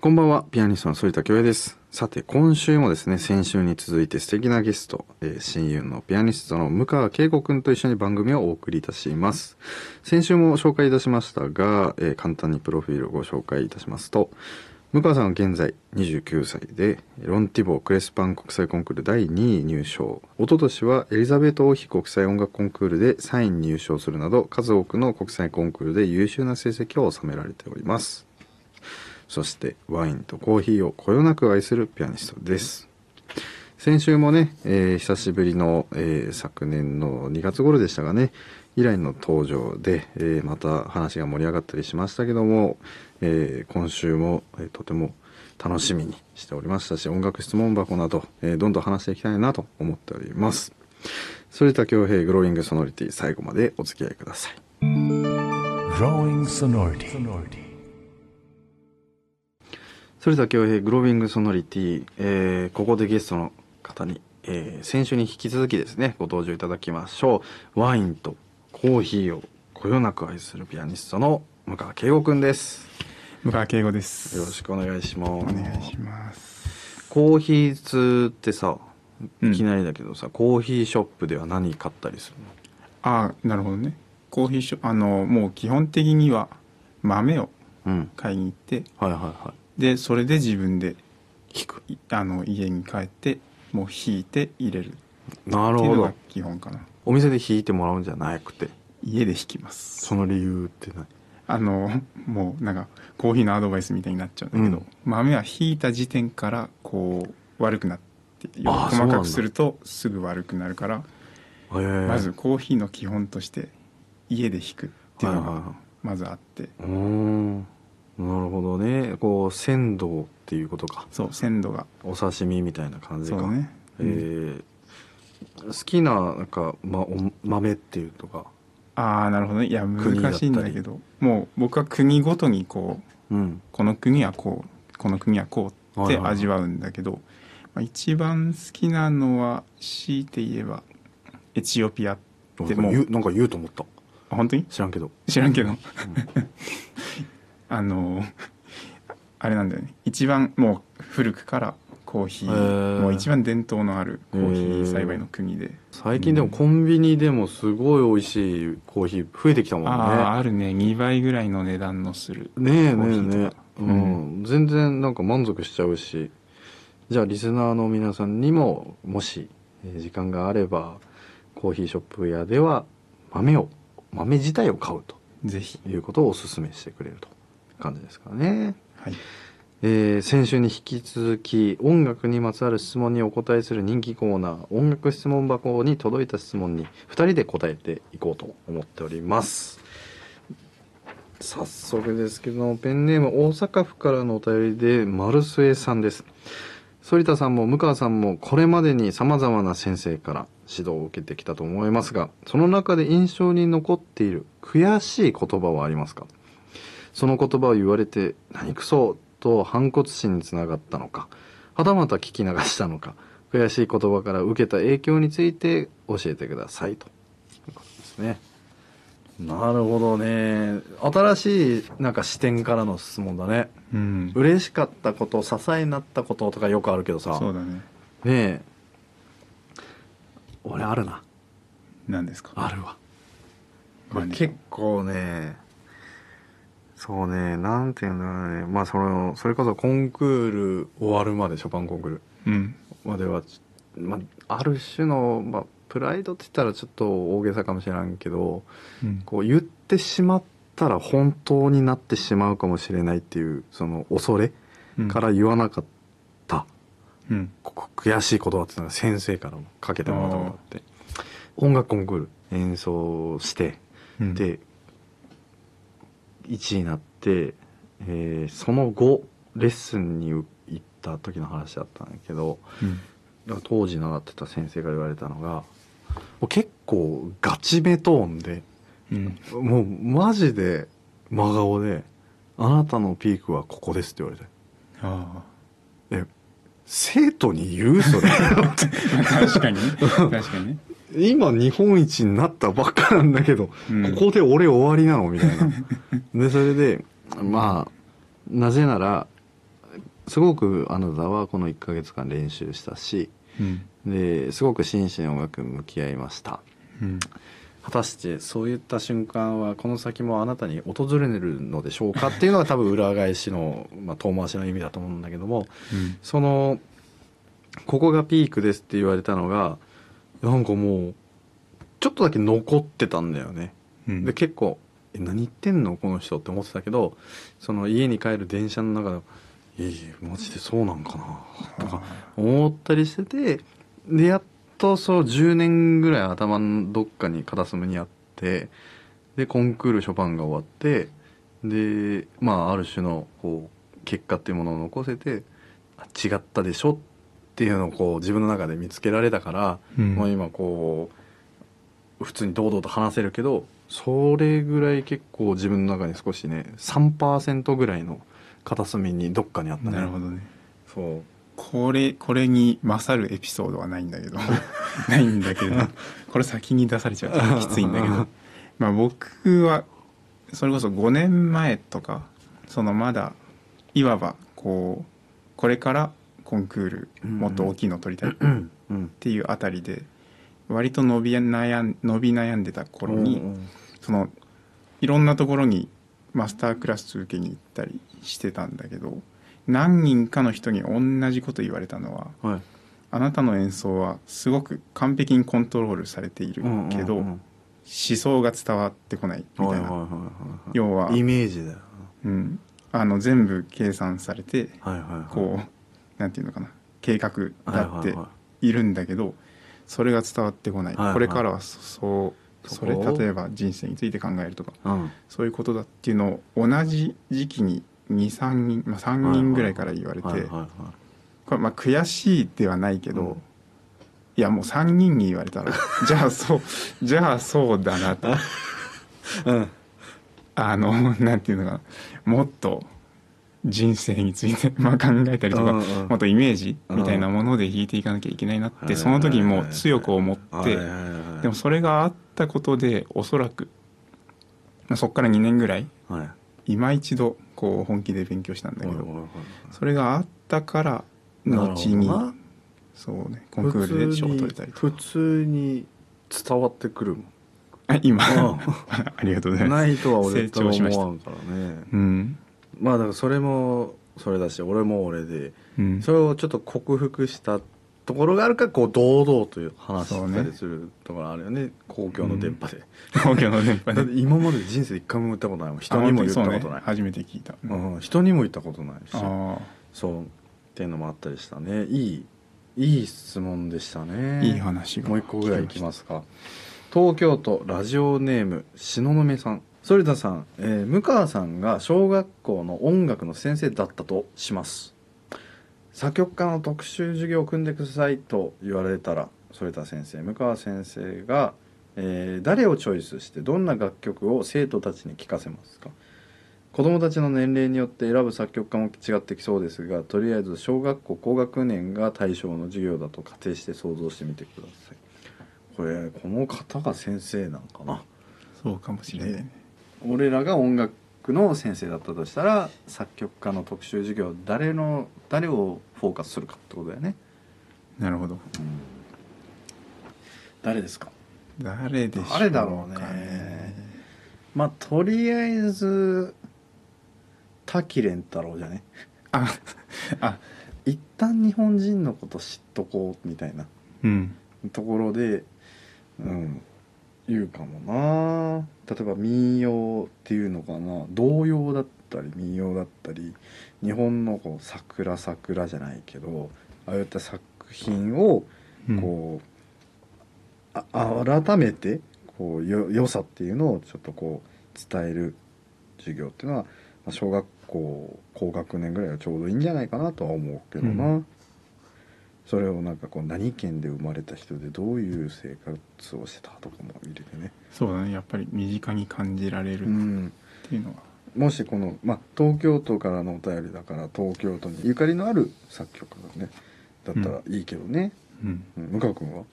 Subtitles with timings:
[0.00, 1.76] こんばんは、ピアニストの反田恭平です。
[1.90, 9.58] さて、今週もですね、先週に続いて素敵なゲスト、えー親友のピアニストの向川恵子くんと一緒に番組をお送りいたします。
[10.04, 14.30] 先週も紹介いたしましたが、えー簡単にプロフィールをご紹介いたしますと、
[14.92, 20.22] 向川さんは現在29歳で、ロンティボークレスパン国際コンクール第2位入賞。
[20.38, 28.27] 一昨年はエリザベート王妃国際音楽コンクールで3位に入賞するなど、数多くの国際コンクールで優秀な成績を収められております。
[29.28, 32.88] そしてワインとコーヒーをこよなく愛するピアニストです。
[33.78, 38.32] 先週もね、えー久しぶりの、えー昨年の2月頃でしたがね、
[38.74, 42.78] 以来の登場で、えーまた話が盛り上がったりしましたけども、
[43.20, 45.14] え今週も、えとても
[45.62, 50.72] 楽しみにしておりましたし、音楽質問箱など、えどんどん話していきたいなと思っております。
[51.50, 54.54] 反田恭平グローイングソノリティ最後までお付き合いください。
[60.24, 63.52] では恭平グロービングソノリティ、えーここでゲストの
[63.82, 67.42] 方に、えー先週に引き続きですねご登場いただきましょ
[67.76, 67.80] う。
[67.80, 68.36] ワインと
[68.72, 69.42] コーヒーを
[69.74, 72.86] こよなく愛するピアニストの向川圭吾くんです。
[73.44, 74.36] 向川敬吾です。
[74.36, 75.30] よろしくお願いします。
[75.30, 77.06] お願いします。
[77.08, 78.76] コーヒー通ってさ
[79.40, 79.54] うん。
[79.54, 82.36] いきなりだけどさ、コーヒーショップでは何買ったりする
[83.02, 83.96] ああなるほどね。
[84.30, 86.48] コーヒーショあのもう基本的には
[87.02, 87.50] 豆をの
[87.86, 88.10] うん。
[88.16, 90.96] 買いに行ってはいはいはいでそれで自分で
[91.54, 93.38] 引くいあの家に帰って
[93.72, 94.94] もう引いて入れる。
[95.46, 96.12] なるほど。
[96.28, 96.80] 基本かな。
[97.04, 98.68] お店で引いてもらうんじゃなくて？
[99.04, 100.04] 家で引きます。
[100.04, 101.06] その理由って何？
[101.46, 104.86] あのもうなんかコーヒーのアドバイスみたいになっちゃうんだけど、うん。
[105.04, 107.98] 豆は引いた時点からこう悪くなっ
[108.38, 111.04] て細かくするとすぐ悪くなるから
[111.70, 113.68] まずコーヒーの基本として
[114.28, 115.64] 家で引くっていうのはいはいはい。
[115.64, 116.64] がまずあって。
[116.80, 117.66] うーん
[118.18, 119.16] なるほどね。
[119.20, 121.06] こう鮮度っていうことか。
[121.10, 121.86] そう鮮度が。
[122.02, 123.38] お刺身みたいな感じか。
[123.38, 123.70] そうね。
[124.00, 124.64] えー
[125.58, 128.46] 好きななんか、ま、お豆っていうとか。
[128.96, 129.66] ああなるほどね。
[129.66, 131.00] いや難しいんだけど。
[131.20, 133.00] もう僕は国ごとにこ
[133.30, 133.62] ううん。
[133.70, 136.32] この国はこうこの国はこうってはいはいはい。
[136.32, 137.20] 味わうんだけど、
[137.74, 140.82] まあ、一番好きなのは強いて言えば
[141.54, 142.18] エチオピアっ
[142.66, 143.06] てもう。
[143.08, 143.84] なんか言うと思った。
[144.30, 144.64] あ本当に？
[144.64, 145.10] 知らんけど。
[145.28, 145.70] 知らんけど
[147.68, 148.24] あの
[149.38, 149.94] あれなんだよね。
[150.04, 151.74] 一番もう古くから
[152.04, 159.90] コーヒー、もう一番伝統のあるコーヒー栽培の国で、最近でもコンビニでもすごい美味しいコーヒー増えてきたもんね。
[159.90, 160.68] あああるね。
[160.68, 163.82] 2倍ぐらいの値段のするねえねえねえ。
[163.82, 166.30] うん、全然なんか満足しちゃうし。
[167.10, 169.48] じゃあリスナーの皆さんにももし
[169.84, 170.96] えー時間があれば
[171.54, 172.84] コーヒーショップ屋では
[173.32, 173.68] 豆を
[174.12, 175.78] 豆自体を買うとぜひ。
[175.86, 177.28] いうことをお勧めしてくれると
[177.78, 179.14] 感じですからね、はい。
[179.82, 189.78] えー先週に引き続き音楽にまつわる質問にお答えする人気コーナー音楽質問箱に届いた質問に2人で答えていこうと思っております。
[191.40, 196.24] 早速ですけどペンネーム大阪府からのお便りで丸末さんです。
[197.00, 206.26] 反田さんも向川さんもこれまでに様々な先生から指導を受けてきたと思いますがその中で印象に残っている悔しい言葉はありますか？
[207.18, 211.26] その言葉を言われて何くそと反骨心につながったのか
[211.74, 213.16] はたまた聞き流したのか
[213.52, 217.10] 悔しい言葉から受けた影響について教えてくださいとい
[217.70, 218.38] うことですね。
[219.40, 220.80] なるほどね。
[221.00, 223.68] 新しいなんか視点からの質問だね。
[223.92, 224.32] うん。
[224.36, 227.36] 嬉しかったこと支えになったこととかよくあるけどさ。
[227.38, 227.74] そうだね。
[227.74, 227.82] ね
[228.26, 228.60] え。
[230.62, 231.22] 俺あるな。
[232.08, 232.52] 何ですか？
[232.54, 232.96] あるわ。
[234.32, 235.56] 結構ね
[236.98, 238.66] そうねなんていうんだろうね。
[238.66, 242.20] まあそのそれこそコンクール終わるまでショパンコンクール。
[242.46, 242.74] うん。
[243.04, 243.42] までは、
[243.96, 248.64] まあ、ある種の、まあ、プライドって言ったらちょっと大げさかもしれんけど
[249.04, 249.22] うん。
[249.24, 250.42] こう言ってしまっ
[250.74, 254.50] たら本当になってしまうかもしれないっていうその恐れ
[254.98, 255.08] うん。
[255.08, 255.84] から言わなかっ
[256.48, 256.66] た、
[257.30, 257.52] うん。
[257.62, 260.82] ここ悔しい言葉っていうのが先生からもかけてもらったことがあって。
[261.56, 263.78] 音楽コンクール演奏して
[264.20, 264.34] うん。
[264.34, 264.58] で
[266.48, 267.54] 1位になって、
[268.06, 269.24] えーその後
[269.56, 270.44] レッスンに行
[270.76, 272.98] った時の話だったんだけどうん。
[273.64, 275.64] 当時習ってた先生が言われたのが
[276.48, 278.62] 結構ガチめトーンで
[279.10, 279.38] うん。
[279.52, 280.86] もうマジで
[281.30, 282.04] 真顔で
[282.58, 284.50] 「あなたのピークはここです」って言われて。
[285.02, 285.42] あ
[286.10, 286.24] え
[286.90, 288.28] 生徒に言うそれ。
[288.30, 289.76] あ 確かに。
[289.76, 290.66] ね確かに。
[290.68, 290.78] ね
[291.14, 294.14] 今日本一になったばっかなんだけど、うん。
[294.14, 295.70] ここで俺終わりなのみたいな。
[296.34, 297.04] でそれで
[297.42, 297.90] まあ
[298.50, 299.26] なぜなら
[300.26, 303.80] すごくあなたはこの1ヶ月間練習したしうん。
[304.06, 306.60] ですごく真摯に音楽に向き合いました。
[307.02, 307.18] うん。
[307.82, 316.18] 果たしてそういった瞬間はこの先もあなたに訪れるのでしょうかっていうのが多分裏返しの、まあ、遠回しの意味だと思うんだけどもうん。
[316.22, 316.78] その
[317.86, 319.78] ここがピークですって言われたのが
[320.42, 321.14] なんかもう
[322.00, 323.72] ちょっとだけ残ってたんだよね。
[324.08, 324.24] うん。
[324.24, 324.78] で結構
[325.14, 325.96] 「え何言ってんの？
[325.96, 327.16] この人」って思ってたけど
[327.58, 329.20] その家に帰る電車の中で
[329.78, 331.40] 「いやいやマジでそうなんかな」
[331.84, 332.02] とか
[332.36, 333.60] 思ったりしてて
[334.08, 334.42] でやっ
[334.78, 338.06] とそう10年ぐらい頭のどっかに片隅にあっ
[338.36, 338.68] て
[339.36, 341.08] でコンクールショパンが終わって
[341.64, 345.42] でまあある種のこう結果っていうものを残せて
[345.96, 346.96] あ違ったでしょっ
[347.58, 350.14] ていうのをこう自分の中で見つけられたから、うん。
[350.14, 351.10] もう今こ
[352.20, 358.20] う普通に堂々と話せるけどそれぐらい結構自分の中に少しね3%ぐらいの
[358.62, 359.96] 片隅にどっかにあったね。
[359.96, 360.46] なるほどね。
[360.86, 361.22] そう。
[361.56, 364.38] これこれに勝るエピソードはないんだけど。
[365.08, 365.74] ないんだけど。
[366.30, 368.28] これ先に出されちゃうとき ついんだけど。
[368.78, 369.82] まあ僕は
[370.52, 372.22] それこそ5年前とか
[372.68, 373.32] そのまだ
[373.94, 375.06] いわばこう
[375.56, 376.12] これから
[376.48, 378.34] コンクールもっと大きいの取りたいっ
[379.20, 380.02] ていうあたりで
[380.66, 383.42] 割と伸び悩ん伸び悩んでた頃に、
[384.00, 384.30] その
[385.02, 385.90] いろんなところに
[386.32, 389.20] マスタークラス受けに行ったりしてたんだけど
[389.66, 392.62] 何人かの人に同じこと言われたのははい。
[393.10, 397.38] あなたの演奏はすごく完璧にコントロールされているけど、思
[397.84, 400.08] 想が伝わってこないみたいな、
[400.72, 401.78] 要はイメージだよ
[402.24, 402.60] うん、
[402.90, 405.34] あの全部計算されてなはいはいはい。
[405.34, 405.77] こう
[406.18, 406.70] なんていうのかな。
[407.00, 408.28] 計画はいがあっては
[408.60, 408.72] い。
[408.72, 409.34] るんだけど
[409.86, 411.14] それが伝わってこない、はいはい。
[411.14, 412.34] これからはそそ
[412.64, 414.72] うそれ例えば人生について考えるとか。
[414.84, 415.10] うん。
[415.28, 420.68] そういうことだっていうのを同じ時期に23人、まあ、3人ぐらいから言われて、はいはいはい。
[421.46, 423.42] これまあ悔しいではないけど、うん。
[424.36, 425.72] いやもう3人に言われたら
[426.06, 426.60] じゃあそう
[427.02, 428.28] じゃあそうだなと。
[429.46, 429.68] うん。
[430.54, 431.80] あのなんていうのかな。
[432.24, 432.84] もっと
[433.64, 436.08] 人生について まあ考えたりとか、うんうん。
[436.08, 438.88] もっとイメージみたいなもので弾いていかなきゃいけないなっはい。
[438.88, 440.76] てその時にもう強く思って
[441.42, 443.68] でもそれがあったことでおそらく、
[444.88, 446.28] まあ、そこから2年ぐらいはい。
[446.66, 449.28] 今一度こう本気で勉強したんだけど、
[449.70, 451.04] それがあったから
[451.46, 452.10] 後に
[452.94, 454.90] そうねコンクールで賞を取れたりとか。
[454.90, 455.86] 普通に
[456.46, 457.24] 伝わってくるもん。
[457.86, 458.22] あ今。
[458.28, 458.60] うん。
[459.16, 459.86] ありがとうございます。
[459.86, 461.82] ないとは俺成長しました思わんからね。
[461.92, 462.38] うん
[462.80, 466.02] まあだからそれもそれだし俺も俺でうん。
[466.02, 467.60] それをちょっと克服した
[468.04, 471.70] ところがあるからこう堂々と話したりするところあるよね。
[471.86, 472.82] 公共の電波で、
[473.22, 474.04] 公共の電波で。
[474.06, 476.76] て今まで人生で一回も言ったことない人にも言ったことない。
[476.76, 479.10] ね、初めて聞いた、うん、人にも言ったことないし。
[479.14, 479.58] あ
[479.92, 480.22] そう。
[480.22, 480.24] っ
[480.74, 481.84] ていうのもあったりしたね。
[481.84, 482.24] いい
[482.76, 484.40] いい質問でしたね。
[484.40, 485.08] あいい話が。
[485.10, 486.22] もう一個ぐらいいきますか。
[486.92, 494.94] 東京都ラジオネーム東雲さん反田さん、えー向川さんが小学校の音楽の先生だったとします。
[495.94, 501.54] 作曲家の特集授業を組んでくださいと言われたら反田先生向川先生が、
[501.96, 505.88] えー誰をチョイスしてどんな楽曲を生徒たちに聴かせますか？
[506.74, 514.96] 子どもたちの年齢によって選ぶ作曲家も違ってきそうですがとりあえず小学校高学年が対象の授業だと仮定して想像してみてください。
[515.78, 518.02] これこの方が先生なんかな？
[518.62, 519.50] そうかもしれないね。
[520.06, 520.92] 俺らが音楽
[521.32, 527.14] の先生だったとしたら作曲家の特集授業誰の誰をフォーカスするかってことだよね、
[527.98, 528.38] なるほど。
[530.62, 531.10] 誰ですか？
[531.60, 533.74] 誰でしょうか誰だろうね。
[534.54, 536.34] まあとりあえず
[537.66, 538.82] 滝蓮太郎じゃね？
[539.32, 539.46] あ
[540.20, 540.38] あ
[540.86, 543.66] 一旦日本人のこと知っとこうみたいな
[544.04, 544.34] うん。
[544.72, 545.44] ところで
[546.18, 546.62] うん
[547.28, 548.66] 言うかもな。
[548.88, 551.04] 例えば民謡っていうのかな。
[551.10, 553.34] 童謡だったり民謡だったり
[553.82, 556.50] 日本のこう桜桜じゃないけど
[556.86, 558.44] ああいった作品を
[558.88, 559.00] うん。
[559.00, 559.40] こ
[560.74, 562.00] う、あ改めて
[562.38, 565.34] こうよ良さっていうのをちょっとこう伝える
[565.98, 566.68] 授業っていうのはま
[567.08, 571.26] あ小学校高学年ぐらいはちょうどいいんじゃないかなとは思うけどな、うん
[572.48, 578.12] それをなんかこう何県で生まれた人でどういう生活をしてたとかも入れてね、そうだね。
[578.12, 580.32] やっぱり身近に感じられるっうん、
[580.66, 580.96] ていうのは、
[581.36, 586.50] もしこの、まあ、東京都からのお便りだから東京都にゆかりのある作曲家がね
[587.04, 588.12] だったらいいけどね、
[588.42, 588.84] うん、うん。
[588.92, 589.44] 向川君は？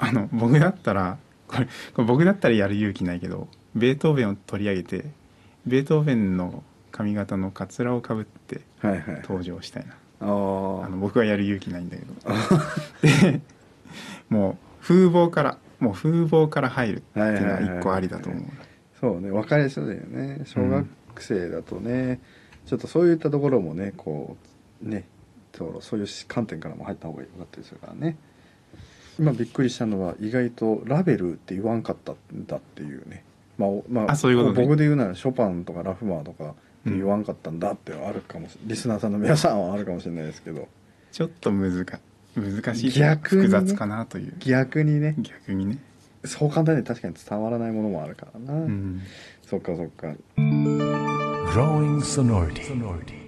[0.00, 5.04] あの僕だったらこれこれ僕だったらやる勇気ないけどベートーベンを取り上げて
[5.66, 8.62] ベートーベンの髪型のカツラをかぶって
[9.22, 9.92] 登場したいな。
[9.92, 12.12] ああのー僕はやる勇気ないんだけど。
[13.32, 13.40] で
[14.28, 18.42] もう風貌からもう風貌から入るっていうのは一個ありだと思う。
[19.00, 20.42] そうね分かりやすいよね。
[20.44, 20.86] 小学
[21.18, 22.20] 生だとね、
[22.66, 24.36] ちょっとそういったところもねこ
[24.84, 25.06] うね
[25.56, 28.16] そうそういう観点からも入った方がよかったりするからね。
[29.18, 33.24] 今びっくりしたのは意外とラベルって言わんかったんだっていうね。
[33.58, 34.62] まあ、おまあ、あそういうことね。
[34.66, 36.54] 僕で言うならショパンとかラフマーとか
[36.88, 40.68] って言わんかったんだってあるかもしリスナーさんの皆さんはあるかもしれないですけど。
[41.12, 42.00] ちょっと難か
[42.36, 43.48] 難しい逆にね。
[43.48, 44.34] 複雑かなという。
[44.38, 45.14] 逆にね。
[45.18, 45.78] 逆にね。
[46.24, 49.00] そう簡単に確かに伝わらないものもあるからな、うん。
[49.42, 50.14] そっかそっか。
[50.36, 53.19] Growing sonority.